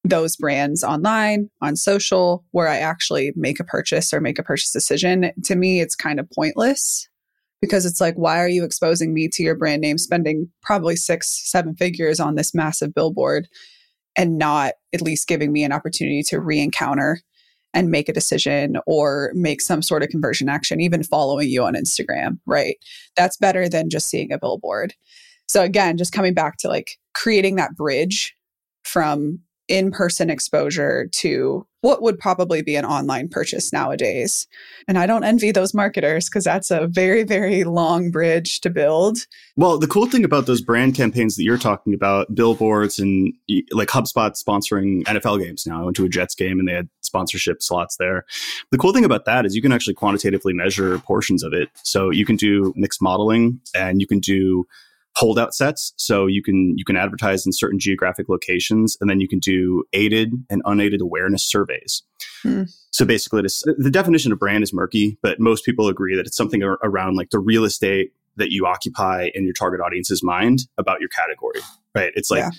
[0.05, 4.71] those brands online, on social, where I actually make a purchase or make a purchase
[4.71, 7.09] decision, to me, it's kind of pointless
[7.61, 11.49] because it's like, why are you exposing me to your brand name, spending probably six,
[11.49, 13.47] seven figures on this massive billboard
[14.15, 17.21] and not at least giving me an opportunity to re encounter
[17.73, 21.73] and make a decision or make some sort of conversion action, even following you on
[21.73, 22.77] Instagram, right?
[23.15, 24.93] That's better than just seeing a billboard.
[25.47, 28.35] So, again, just coming back to like creating that bridge
[28.83, 34.47] from in person exposure to what would probably be an online purchase nowadays.
[34.87, 39.17] And I don't envy those marketers because that's a very, very long bridge to build.
[39.57, 43.33] Well, the cool thing about those brand campaigns that you're talking about, billboards and
[43.71, 45.81] like HubSpot sponsoring NFL games now.
[45.81, 48.25] I went to a Jets game and they had sponsorship slots there.
[48.71, 51.67] The cool thing about that is you can actually quantitatively measure portions of it.
[51.83, 54.65] So you can do mixed modeling and you can do
[55.15, 55.93] holdout sets.
[55.97, 59.83] So you can you can advertise in certain geographic locations, and then you can do
[59.93, 62.03] aided and unaided awareness surveys.
[62.41, 62.63] Hmm.
[62.91, 66.63] So basically, the definition of brand is murky, but most people agree that it's something
[66.63, 71.09] around like the real estate that you occupy in your target audience's mind about your
[71.09, 71.59] category.
[71.95, 72.11] Right?
[72.15, 72.49] It's like yeah.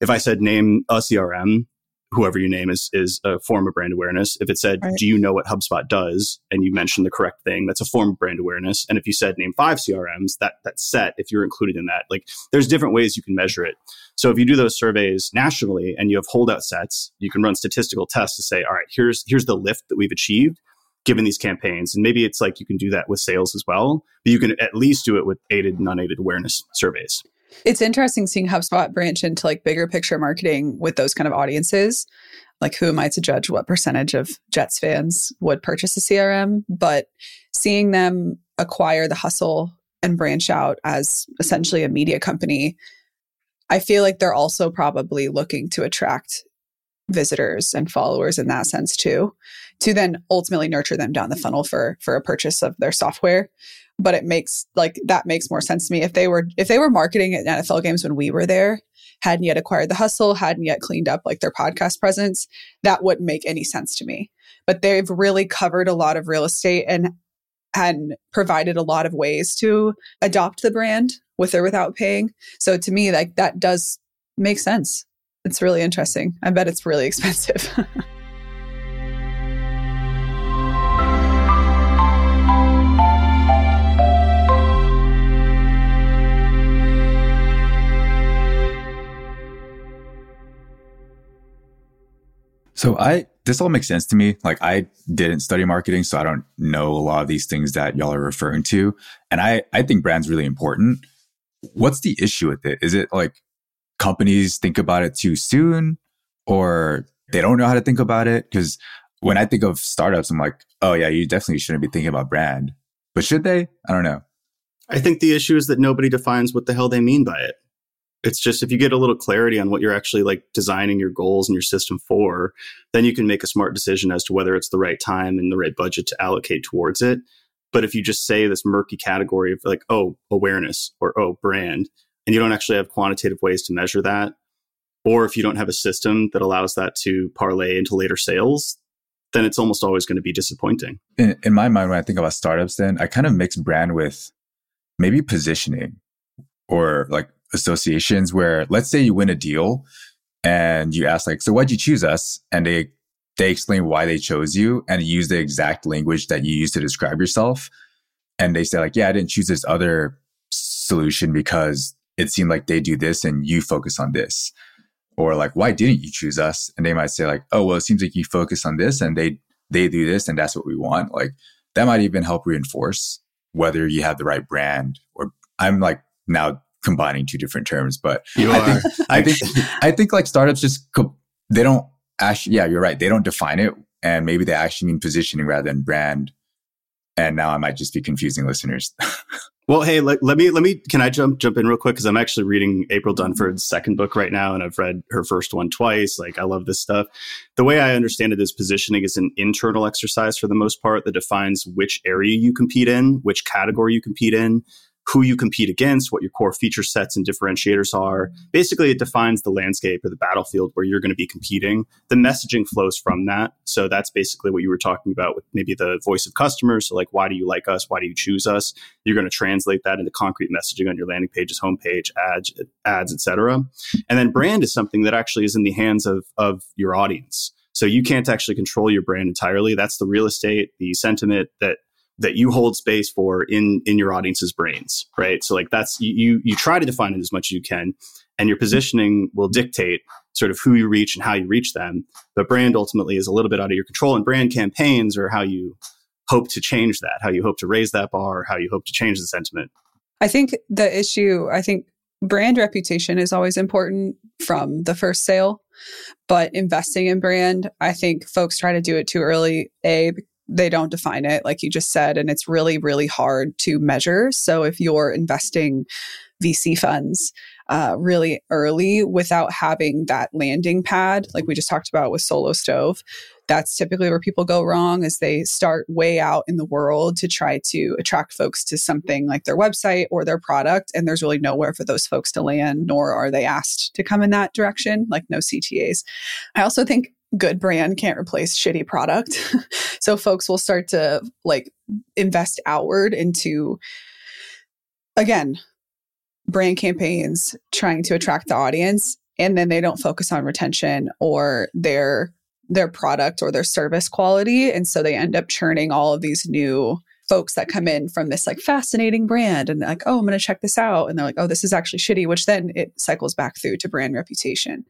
[0.00, 1.66] if I said name a CRM,
[2.14, 4.36] whoever you name is is a form of brand awareness.
[4.40, 4.92] If it said, right.
[4.96, 8.10] "Do you know what HubSpot does?" and you mentioned the correct thing, that's a form
[8.10, 8.86] of brand awareness.
[8.88, 12.04] And if you said, "Name five CRMs," that that set, if you're included in that,
[12.10, 13.74] like there's different ways you can measure it.
[14.16, 17.54] So if you do those surveys nationally and you have holdout sets, you can run
[17.54, 20.58] statistical tests to say, "All right, here's here's the lift that we've achieved."
[21.04, 21.94] given these campaigns.
[21.94, 24.58] And maybe it's like you can do that with sales as well, but you can
[24.60, 27.22] at least do it with aided and unaided awareness surveys.
[27.64, 32.06] It's interesting seeing HubSpot branch into like bigger picture marketing with those kind of audiences.
[32.60, 36.64] Like, who am I to judge what percentage of Jets fans would purchase a CRM?
[36.68, 37.06] But
[37.52, 42.76] seeing them acquire the hustle and branch out as essentially a media company,
[43.70, 46.44] I feel like they're also probably looking to attract
[47.10, 49.34] visitors and followers in that sense too
[49.80, 53.50] to then ultimately nurture them down the funnel for for a purchase of their software
[53.98, 56.02] but it makes like that makes more sense to me.
[56.02, 58.80] If they were if they were marketing at NFL games when we were there,
[59.22, 62.46] hadn't yet acquired the hustle, hadn't yet cleaned up like their podcast presence,
[62.82, 64.30] that wouldn't make any sense to me.
[64.66, 67.10] But they've really covered a lot of real estate and
[67.76, 72.30] and provided a lot of ways to adopt the brand with or without paying.
[72.60, 73.98] So to me, like that does
[74.36, 75.04] make sense.
[75.44, 76.34] It's really interesting.
[76.42, 77.68] I bet it's really expensive.
[92.84, 94.36] So I this all makes sense to me.
[94.44, 97.96] Like I didn't study marketing, so I don't know a lot of these things that
[97.96, 98.94] y'all are referring to.
[99.30, 100.98] And I I think brand's really important.
[101.72, 102.78] What's the issue with it?
[102.82, 103.40] Is it like
[103.98, 105.96] companies think about it too soon
[106.46, 108.50] or they don't know how to think about it?
[108.50, 108.76] Because
[109.20, 112.28] when I think of startups, I'm like, oh yeah, you definitely shouldn't be thinking about
[112.28, 112.72] brand.
[113.14, 113.68] But should they?
[113.88, 114.20] I don't know.
[114.90, 117.54] I think the issue is that nobody defines what the hell they mean by it
[118.24, 121.10] it's just if you get a little clarity on what you're actually like designing your
[121.10, 122.52] goals and your system for,
[122.92, 125.52] then you can make a smart decision as to whether it's the right time and
[125.52, 127.18] the right budget to allocate towards it.
[127.72, 131.90] But if you just say this murky category of like, oh, awareness or oh, brand,
[132.26, 134.32] and you don't actually have quantitative ways to measure that,
[135.04, 138.78] or if you don't have a system that allows that to parlay into later sales,
[139.34, 141.00] then it's almost always going to be disappointing.
[141.18, 143.94] In, in my mind, when I think about startups, then I kind of mix brand
[143.94, 144.30] with
[144.98, 145.96] maybe positioning
[146.68, 149.84] or like associations where let's say you win a deal
[150.42, 152.40] and you ask like, so why'd you choose us?
[152.52, 152.90] And they,
[153.38, 156.80] they explain why they chose you and use the exact language that you use to
[156.80, 157.70] describe yourself.
[158.38, 160.18] And they say like, yeah, I didn't choose this other
[160.50, 164.52] solution because it seemed like they do this and you focus on this.
[165.16, 166.70] Or like, why didn't you choose us?
[166.76, 169.16] And they might say like, oh, well, it seems like you focus on this and
[169.16, 169.38] they,
[169.70, 171.12] they do this and that's what we want.
[171.12, 171.30] Like
[171.74, 173.20] that might even help reinforce
[173.52, 178.24] whether you have the right brand or I'm like now combining two different terms, but
[178.36, 178.80] you I are.
[178.80, 179.38] think, I think,
[179.82, 180.86] I think like startups just,
[181.50, 181.86] they don't
[182.20, 182.98] actually, yeah, you're right.
[182.98, 183.74] They don't define it.
[184.02, 186.30] And maybe they actually mean positioning rather than brand.
[187.16, 188.92] And now I might just be confusing listeners.
[189.68, 191.96] well, hey, let, let, me, let me, can I jump, jump in real quick?
[191.96, 194.52] Cause I'm actually reading April Dunford's second book right now.
[194.52, 196.18] And I've read her first one twice.
[196.18, 197.06] Like I love this stuff.
[197.56, 201.04] The way I understand it is positioning is an internal exercise for the most part
[201.04, 204.64] that defines which area you compete in, which category you compete in,
[205.06, 208.28] who you compete against, what your core feature sets and differentiators are.
[208.28, 208.44] Mm-hmm.
[208.52, 211.84] Basically, it defines the landscape or the battlefield where you're going to be competing.
[212.08, 213.52] The messaging flows from that.
[213.64, 216.88] So that's basically what you were talking about with maybe the voice of customers.
[216.88, 217.88] So like, why do you like us?
[217.88, 218.74] Why do you choose us?
[219.04, 222.52] You're going to translate that into concrete messaging on your landing pages, homepage, ads,
[222.84, 223.64] ads, etc.
[224.08, 227.52] And then brand is something that actually is in the hands of of your audience.
[227.72, 229.74] So you can't actually control your brand entirely.
[229.74, 231.78] That's the real estate, the sentiment that
[232.18, 235.42] that you hold space for in in your audience's brains right?
[235.42, 237.94] So like that's you you try to define it as much as you can
[238.38, 240.00] and your positioning will dictate
[240.32, 242.04] sort of who you reach and how you reach them.
[242.34, 245.28] But brand ultimately is a little bit out of your control and brand campaigns are
[245.28, 245.76] how you
[246.28, 248.92] hope to change that how you hope to raise that bar how you hope to
[248.92, 249.70] change the sentiment.
[250.20, 251.86] I think the issue i think
[252.22, 255.60] brand reputation is always important from the first sale
[256.28, 260.12] but investing in brand i think folks try to do it too early a
[260.48, 264.30] they don't define it, like you just said, and it's really, really hard to measure.
[264.32, 265.86] So if you're investing
[266.42, 267.32] VC funds
[267.70, 272.52] uh, really early without having that landing pad, like we just talked about with Solo
[272.52, 273.02] Stove,
[273.46, 277.28] that's typically where people go wrong is they start way out in the world to
[277.28, 281.38] try to attract folks to something like their website or their product and there's really
[281.38, 285.06] nowhere for those folks to land nor are they asked to come in that direction
[285.10, 286.04] like no ctas
[286.54, 289.34] i also think good brand can't replace shitty product.
[290.00, 291.72] so folks will start to like
[292.16, 293.78] invest outward into
[295.16, 295.58] again,
[296.46, 301.68] brand campaigns trying to attract the audience and then they don't focus on retention or
[301.74, 302.32] their
[302.68, 304.70] their product or their service quality.
[304.70, 308.28] And so they end up churning all of these new folks that come in from
[308.28, 311.08] this like fascinating brand and like oh i'm going to check this out.
[311.08, 313.88] And they're like oh this is actually shitty which then it cycles back through to
[313.88, 314.84] brand reputation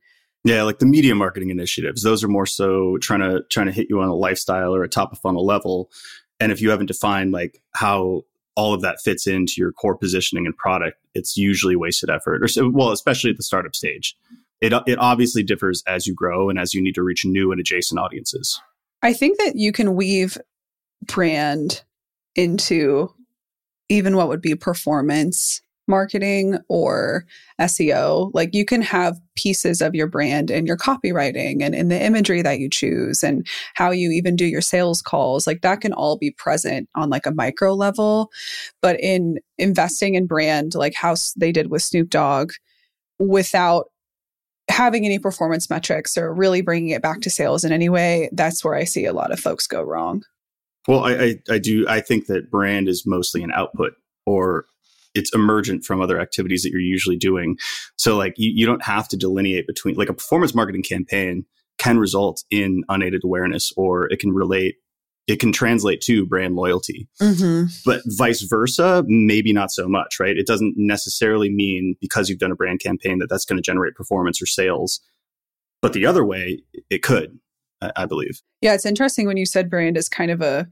[0.44, 3.88] yeah, like the media marketing initiatives, those are more so trying to trying to hit
[3.88, 5.90] you on a lifestyle or a top of funnel level.
[6.38, 8.22] And if you haven't defined like how
[8.54, 12.42] all of that fits into your core positioning and product, it's usually wasted effort.
[12.42, 14.16] Or so, well, especially at the startup stage.
[14.60, 17.60] It it obviously differs as you grow and as you need to reach new and
[17.60, 18.60] adjacent audiences.
[19.02, 20.38] I think that you can weave
[21.02, 21.82] brand
[22.34, 23.12] into
[23.88, 27.24] even what would be performance marketing or
[27.60, 28.30] SEO.
[28.34, 32.42] Like you can have pieces of your brand in your copywriting and in the imagery
[32.42, 35.46] that you choose and how you even do your sales calls.
[35.46, 38.30] Like that can all be present on like a micro level.
[38.80, 42.52] But in investing in brand, like how they did with Snoop Dogg,
[43.18, 43.86] without
[44.68, 48.64] having any performance metrics or really bringing it back to sales in any way, that's
[48.64, 50.24] where I see a lot of folks go wrong.
[50.88, 51.86] Well, I, I, I do.
[51.88, 53.94] I think that brand is mostly an output
[54.26, 54.66] or
[55.14, 57.56] it's emergent from other activities that you're usually doing.
[57.96, 61.44] So like you, you don't have to delineate between like a performance marketing campaign
[61.78, 64.76] can result in unaided awareness or it can relate
[65.26, 67.08] it can translate to brand loyalty.
[67.20, 67.68] Mm-hmm.
[67.86, 70.36] But vice versa, maybe not so much, right?
[70.36, 73.94] It doesn't necessarily mean because you've done a brand campaign that that's going to generate
[73.94, 75.00] performance or sales.
[75.80, 77.38] But the other way, it could,
[77.80, 78.42] I, I believe.
[78.60, 80.68] Yeah, it's interesting when you said brand is kind of a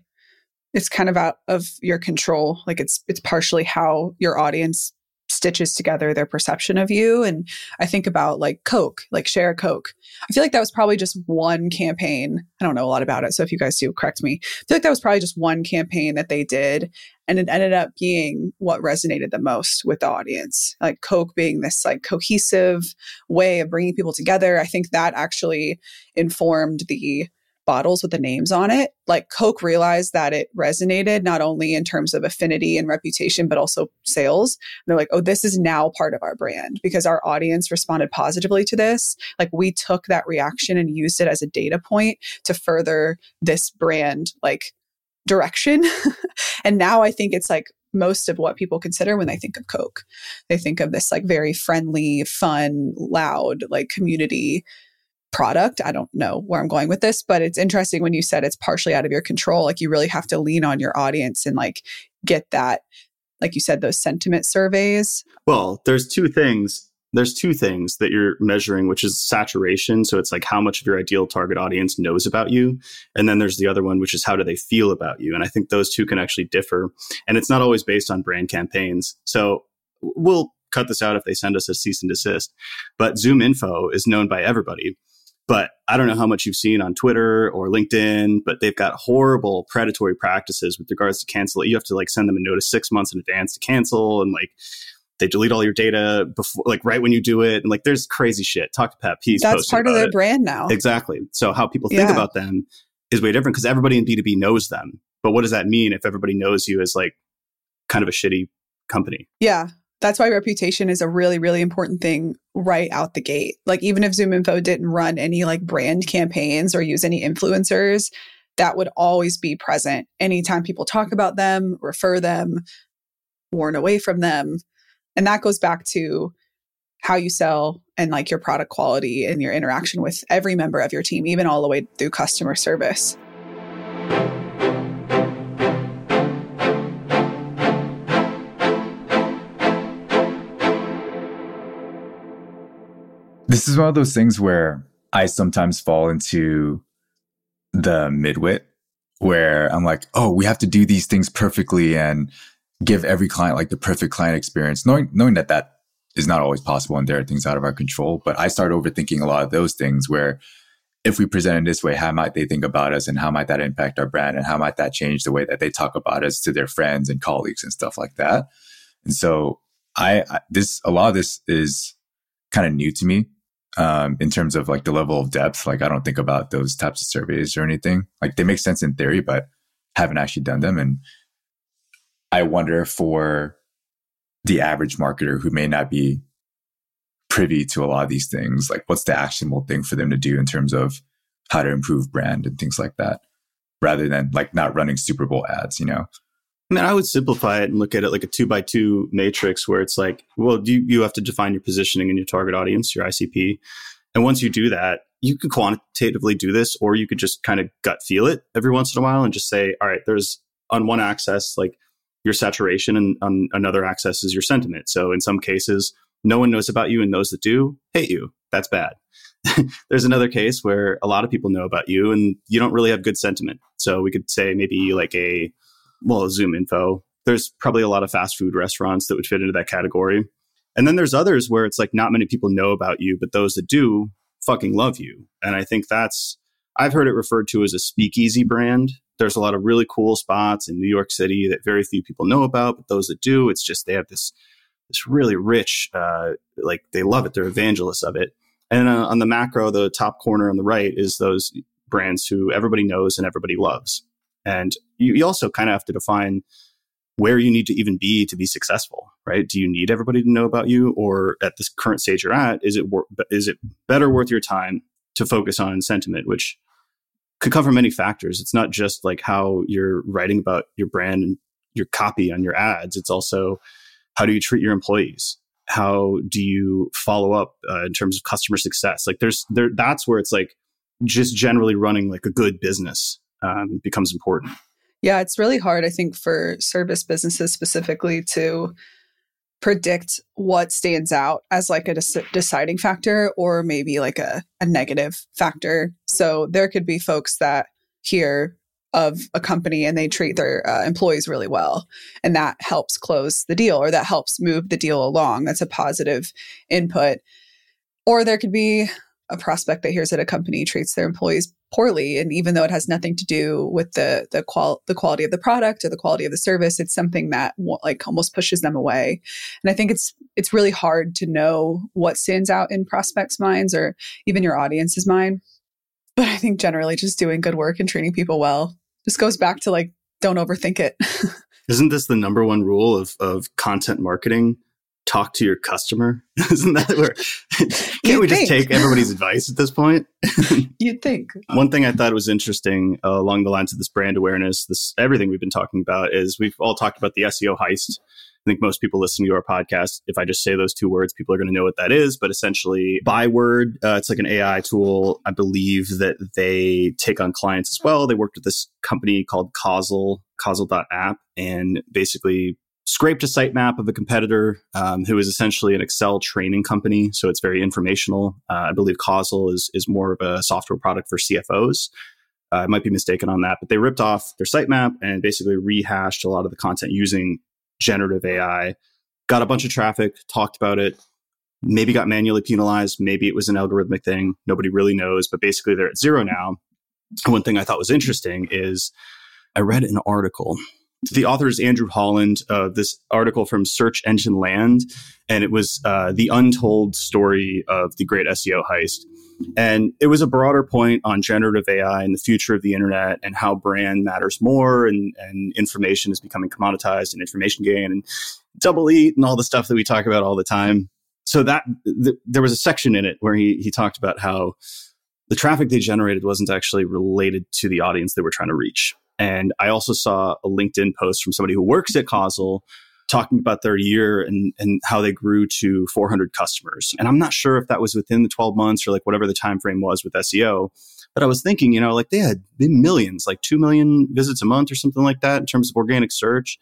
[0.74, 2.60] it's kind of out of your control.
[2.66, 4.92] Like it's it's partially how your audience
[5.32, 7.22] stitches together their perception of you.
[7.24, 7.48] And
[7.80, 9.88] i think about like coke like share a coke.
[10.28, 12.44] I feel like that was probably just one campaign.
[12.60, 14.40] I don't know a lot about it so if you guys do correct me.
[14.42, 16.90] I feel like that was probably just one campaign that they did
[17.28, 20.76] and it ended up being what resonated the most with the audience.
[20.80, 22.94] Like coke being this like cohesive
[23.28, 24.58] way of bringing people together.
[24.58, 25.80] I think that actually
[26.14, 27.28] informed the
[27.66, 31.84] bottles with the names on it, like Coke realized that it resonated not only in
[31.84, 34.56] terms of affinity and reputation, but also sales.
[34.56, 38.10] And they're like, oh, this is now part of our brand because our audience responded
[38.10, 39.16] positively to this.
[39.38, 43.70] Like we took that reaction and used it as a data point to further this
[43.70, 44.72] brand like
[45.26, 45.84] direction.
[46.64, 49.66] and now I think it's like most of what people consider when they think of
[49.66, 50.04] Coke.
[50.48, 54.64] They think of this like very friendly, fun, loud, like community
[55.32, 55.80] product.
[55.84, 58.56] I don't know where I'm going with this, but it's interesting when you said it's
[58.56, 59.64] partially out of your control.
[59.64, 61.82] Like you really have to lean on your audience and like
[62.24, 62.82] get that,
[63.40, 65.24] like you said, those sentiment surveys.
[65.46, 66.88] Well, there's two things.
[67.14, 70.04] There's two things that you're measuring, which is saturation.
[70.04, 72.78] So it's like how much of your ideal target audience knows about you.
[73.14, 75.34] And then there's the other one, which is how do they feel about you?
[75.34, 76.90] And I think those two can actually differ.
[77.26, 79.16] And it's not always based on brand campaigns.
[79.24, 79.64] So
[80.00, 82.54] we'll cut this out if they send us a cease and desist.
[82.96, 84.96] But ZoomInfo is known by everybody
[85.48, 88.94] but I don't know how much you've seen on Twitter or LinkedIn, but they've got
[88.94, 91.64] horrible predatory practices with regards to cancel.
[91.64, 94.32] You have to like send them a notice six months in advance to cancel, and
[94.32, 94.50] like
[95.18, 98.06] they delete all your data before, like right when you do it, and like there's
[98.06, 98.72] crazy shit.
[98.74, 99.42] Talk to Pat Pease.
[99.42, 100.12] That's part of their it.
[100.12, 100.68] brand now.
[100.68, 101.20] Exactly.
[101.32, 102.12] So how people think yeah.
[102.12, 102.66] about them
[103.10, 105.00] is way different because everybody in B two B knows them.
[105.22, 107.14] But what does that mean if everybody knows you as like
[107.88, 108.48] kind of a shitty
[108.88, 109.28] company?
[109.38, 109.68] Yeah,
[110.02, 113.56] that's why reputation is a really really important thing right out the gate.
[113.64, 118.12] Like even if ZoomInfo didn't run any like brand campaigns or use any influencers
[118.58, 120.06] that would always be present.
[120.20, 122.60] Anytime people talk about them refer them
[123.50, 124.58] warn away from them.
[125.16, 126.32] And that goes back to
[127.02, 130.92] how you sell and like your product quality and your interaction with every member of
[130.92, 133.18] your team even all the way through customer service
[143.52, 146.82] This is one of those things where I sometimes fall into
[147.74, 148.60] the midwit
[149.18, 152.30] where I'm like, oh, we have to do these things perfectly and
[152.82, 155.80] give every client like the perfect client experience, knowing knowing that that
[156.16, 158.22] is not always possible and there are things out of our control.
[158.24, 160.40] But I start overthinking a lot of those things where
[161.04, 163.48] if we present in this way, how might they think about us and how might
[163.48, 166.24] that impact our brand and how might that change the way that they talk about
[166.24, 168.46] us to their friends and colleagues and stuff like that.
[169.04, 169.60] And so
[169.94, 171.94] I, I this a lot of this is
[172.50, 173.26] kind of new to me
[173.76, 175.66] um, in terms of like the level of depth.
[175.66, 178.06] Like I don't think about those types of surveys or anything.
[178.20, 179.48] Like they make sense in theory, but
[179.96, 180.78] haven't actually done them.
[180.78, 180.98] And
[182.30, 183.56] I wonder for
[184.44, 186.20] the average marketer who may not be
[187.30, 190.16] privy to a lot of these things, like what's the actionable thing for them to
[190.16, 191.00] do in terms of
[191.50, 193.20] how to improve brand and things like that,
[193.80, 196.06] rather than like not running Super Bowl ads, you know?
[196.72, 199.06] I mean, I would simplify it and look at it like a two by two
[199.12, 202.54] matrix where it's like, well, you, you have to define your positioning and your target
[202.54, 203.58] audience, your ICP.
[204.14, 207.60] And once you do that, you could quantitatively do this, or you could just kind
[207.60, 210.40] of gut feel it every once in a while and just say, all right, there's
[210.70, 211.76] on one axis, like
[212.24, 214.88] your saturation, and on another axis is your sentiment.
[214.88, 215.92] So in some cases,
[216.24, 218.32] no one knows about you, and those that do hate you.
[218.50, 218.94] That's bad.
[219.90, 222.90] there's another case where a lot of people know about you and you don't really
[222.90, 223.60] have good sentiment.
[223.76, 225.52] So we could say maybe like a
[226.04, 227.02] well, ZoomInfo.
[227.24, 230.24] There's probably a lot of fast food restaurants that would fit into that category.
[230.76, 233.54] And then there's others where it's like not many people know about you, but those
[233.54, 234.10] that do
[234.44, 235.26] fucking love you.
[235.42, 236.38] And I think that's,
[236.76, 238.92] I've heard it referred to as a speakeasy brand.
[239.18, 242.26] There's a lot of really cool spots in New York City that very few people
[242.26, 244.32] know about, but those that do, it's just they have this
[244.88, 247.34] this really rich, uh, like they love it.
[247.34, 248.34] They're evangelists of it.
[248.70, 251.52] And uh, on the macro, the top corner on the right is those
[251.88, 254.04] brands who everybody knows and everybody loves.
[254.44, 256.42] And you, you also kind of have to define
[257.16, 259.46] where you need to even be to be successful, right?
[259.46, 262.60] Do you need everybody to know about you, or at this current stage you're at,
[262.62, 264.82] is it wor- is it better worth your time
[265.14, 266.58] to focus on sentiment, which
[267.40, 268.40] could cover many factors.
[268.40, 271.36] It's not just like how you're writing about your brand and
[271.74, 272.96] your copy on your ads.
[272.96, 273.58] It's also
[274.14, 275.38] how do you treat your employees?
[275.66, 279.06] How do you follow up uh, in terms of customer success?
[279.06, 280.54] Like there's there that's where it's like
[281.04, 284.52] just generally running like a good business um, becomes important.
[285.02, 288.74] Yeah, it's really hard, I think, for service businesses specifically to
[289.60, 291.94] predict what stands out as like a
[292.32, 295.92] deciding factor or maybe like a, a negative factor.
[296.06, 297.66] So there could be folks that
[298.02, 298.56] hear
[298.94, 301.86] of a company and they treat their uh, employees really well
[302.22, 305.66] and that helps close the deal or that helps move the deal along that's a
[305.66, 306.30] positive
[306.68, 307.18] input
[308.04, 308.86] or there could be
[309.30, 312.18] a prospect that hears that a company treats their employees poorly.
[312.18, 315.30] And even though it has nothing to do with the the qual the quality of
[315.30, 318.76] the product or the quality of the service it's something that like almost pushes them
[318.76, 319.20] away.
[319.62, 323.74] And i think it's it's really hard to know what stands out in prospects minds
[323.74, 323.96] or
[324.26, 325.40] even your audience's mind.
[326.16, 329.60] But i think generally just doing good work and treating people well just goes back
[329.60, 330.96] to like don't overthink it.
[331.68, 334.56] Isn't this the number one rule of of content marketing
[335.06, 336.22] talk to your customer?
[336.50, 337.14] Isn't that where
[338.04, 340.06] can't we just take everybody's advice at this point?
[340.78, 341.30] You'd think.
[341.52, 344.94] One thing I thought was interesting uh, along the lines of this brand awareness, this
[344.98, 347.98] everything we've been talking about is we've all talked about the SEO heist.
[348.44, 351.12] I think most people listening to our podcast, if I just say those two words,
[351.12, 352.18] people are going to know what that is.
[352.18, 355.20] But essentially, Byword, uh, it's like an AI tool.
[355.24, 358.08] I believe that they take on clients as well.
[358.08, 363.92] They worked with this company called Causal, causal.app, and basically scraped a sitemap of a
[363.92, 367.10] competitor um, who is essentially an Excel training company.
[367.12, 368.36] So it's very informational.
[368.50, 371.90] Uh, I believe Causal is, is more of a software product for CFOs.
[372.50, 375.56] Uh, I might be mistaken on that, but they ripped off their sitemap and basically
[375.56, 377.38] rehashed a lot of the content using
[377.80, 378.74] generative AI.
[379.28, 381.00] Got a bunch of traffic, talked about it,
[381.62, 384.34] maybe got manually penalized, maybe it was an algorithmic thing.
[384.46, 386.56] Nobody really knows, but basically they're at zero now.
[387.26, 388.92] One thing I thought was interesting is
[389.54, 390.58] I read an article
[391.10, 394.82] the author is Andrew Holland, uh, this article from Search Engine Land,
[395.28, 399.04] and it was uh, the untold story of the great SEO heist.
[399.56, 403.18] And it was a broader point on generative AI and the future of the internet
[403.24, 408.04] and how brand matters more and, and information is becoming commoditized and information gain and
[408.58, 410.88] double eat and all the stuff that we talk about all the time.
[411.24, 414.54] So that th- there was a section in it where he, he talked about how
[415.28, 418.94] the traffic they generated wasn't actually related to the audience they were trying to reach.
[419.18, 422.64] And I also saw a LinkedIn post from somebody who works at Causal
[423.08, 426.94] talking about their year and, and how they grew to 400 customers.
[426.98, 429.34] And I'm not sure if that was within the 12 months or like whatever the
[429.34, 430.70] time frame was with SEO.
[431.14, 434.46] But I was thinking, you know, like they had millions, like 2 million visits a
[434.46, 436.58] month or something like that in terms of organic search.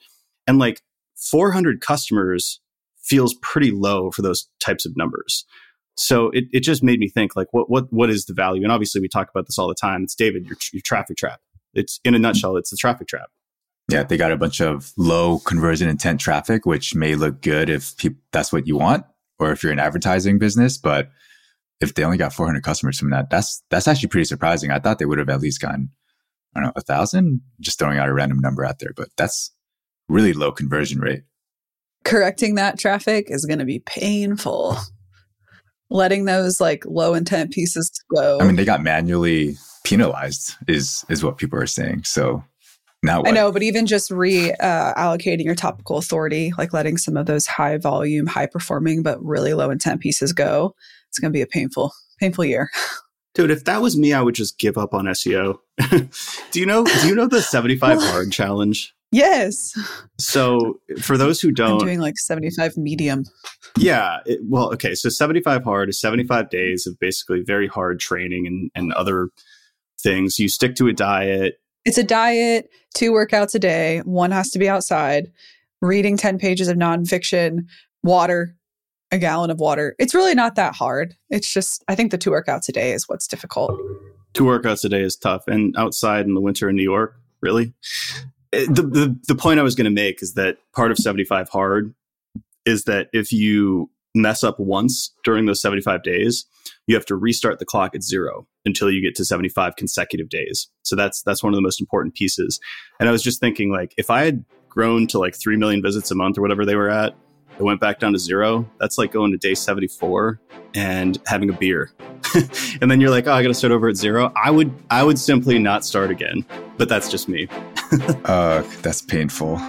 [0.47, 0.83] And like
[1.17, 2.61] 400 customers
[3.01, 5.45] feels pretty low for those types of numbers.
[5.97, 8.63] So it, it just made me think like what what what is the value?
[8.63, 10.03] And obviously we talk about this all the time.
[10.03, 11.41] It's David, your, your traffic trap.
[11.75, 13.31] It's in a nutshell, it's a traffic trap.
[13.89, 17.97] Yeah, they got a bunch of low conversion intent traffic, which may look good if
[17.97, 19.05] pe- that's what you want,
[19.39, 20.79] or if you're an advertising business.
[20.79, 21.11] But
[21.81, 24.71] if they only got 400 customers from that, that's that's actually pretty surprising.
[24.71, 25.91] I thought they would have at least gotten,
[26.55, 27.41] I don't know, a thousand.
[27.61, 29.53] Just throwing out a random number out there, but that's
[30.09, 31.23] really low conversion rate.
[32.05, 34.77] Correcting that traffic is going to be painful.
[35.91, 38.39] Letting those like low intent pieces go.
[38.41, 42.05] I mean, they got manually penalized is is what people are saying.
[42.05, 42.45] So
[43.03, 43.29] now what?
[43.29, 47.47] I know, but even just reallocating uh, your topical authority, like letting some of those
[47.47, 50.75] high volume, high performing, but really low intent pieces go,
[51.09, 52.71] it's going to be a painful, painful year.
[53.35, 55.59] Dude, if that was me, I would just give up on SEO.
[56.51, 56.85] do you know?
[56.85, 58.93] Do you know the seventy-five hard challenge?
[59.13, 59.73] Yes.
[60.19, 63.25] So for those who don't, I'm doing like seventy-five medium.
[63.79, 64.19] Yeah.
[64.27, 64.97] It, well, okay.
[64.97, 69.29] So seventy-five hard is seventy-five days of basically very hard training and and other
[70.01, 70.39] things.
[70.39, 71.61] You stick to a diet.
[71.85, 74.01] It's a diet, two workouts a day.
[74.01, 75.33] One has to be outside,
[75.81, 77.67] reading 10 pages of nonfiction,
[78.03, 78.57] water,
[79.11, 79.97] a gallon of water.
[79.99, 81.17] It's really not that hard.
[81.31, 83.73] It's just, I think the two workouts a day is what's difficult.
[84.35, 85.45] Two workouts a day is tough.
[85.47, 87.73] And outside in the winter in New York, really?
[88.53, 91.49] Eh, the, the, the point I was going to make is that part of 75
[91.49, 91.95] hard
[92.65, 96.47] is that if you mess up once during those 75 days,
[96.87, 100.69] you have to restart the clock at zero until you get to 75 consecutive days.
[100.83, 102.59] So that's that's one of the most important pieces.
[102.99, 106.11] And I was just thinking like if I had grown to like 3 million visits
[106.11, 107.15] a month or whatever they were at
[107.61, 108.69] it went back down to zero.
[108.81, 110.41] That's like going to day 74
[110.75, 111.93] and having a beer.
[112.81, 114.33] and then you're like, oh, I got to start over at zero.
[114.35, 116.47] I would, I would simply not start again.
[116.79, 117.49] But that's just me.
[118.25, 119.61] uh, that's painful.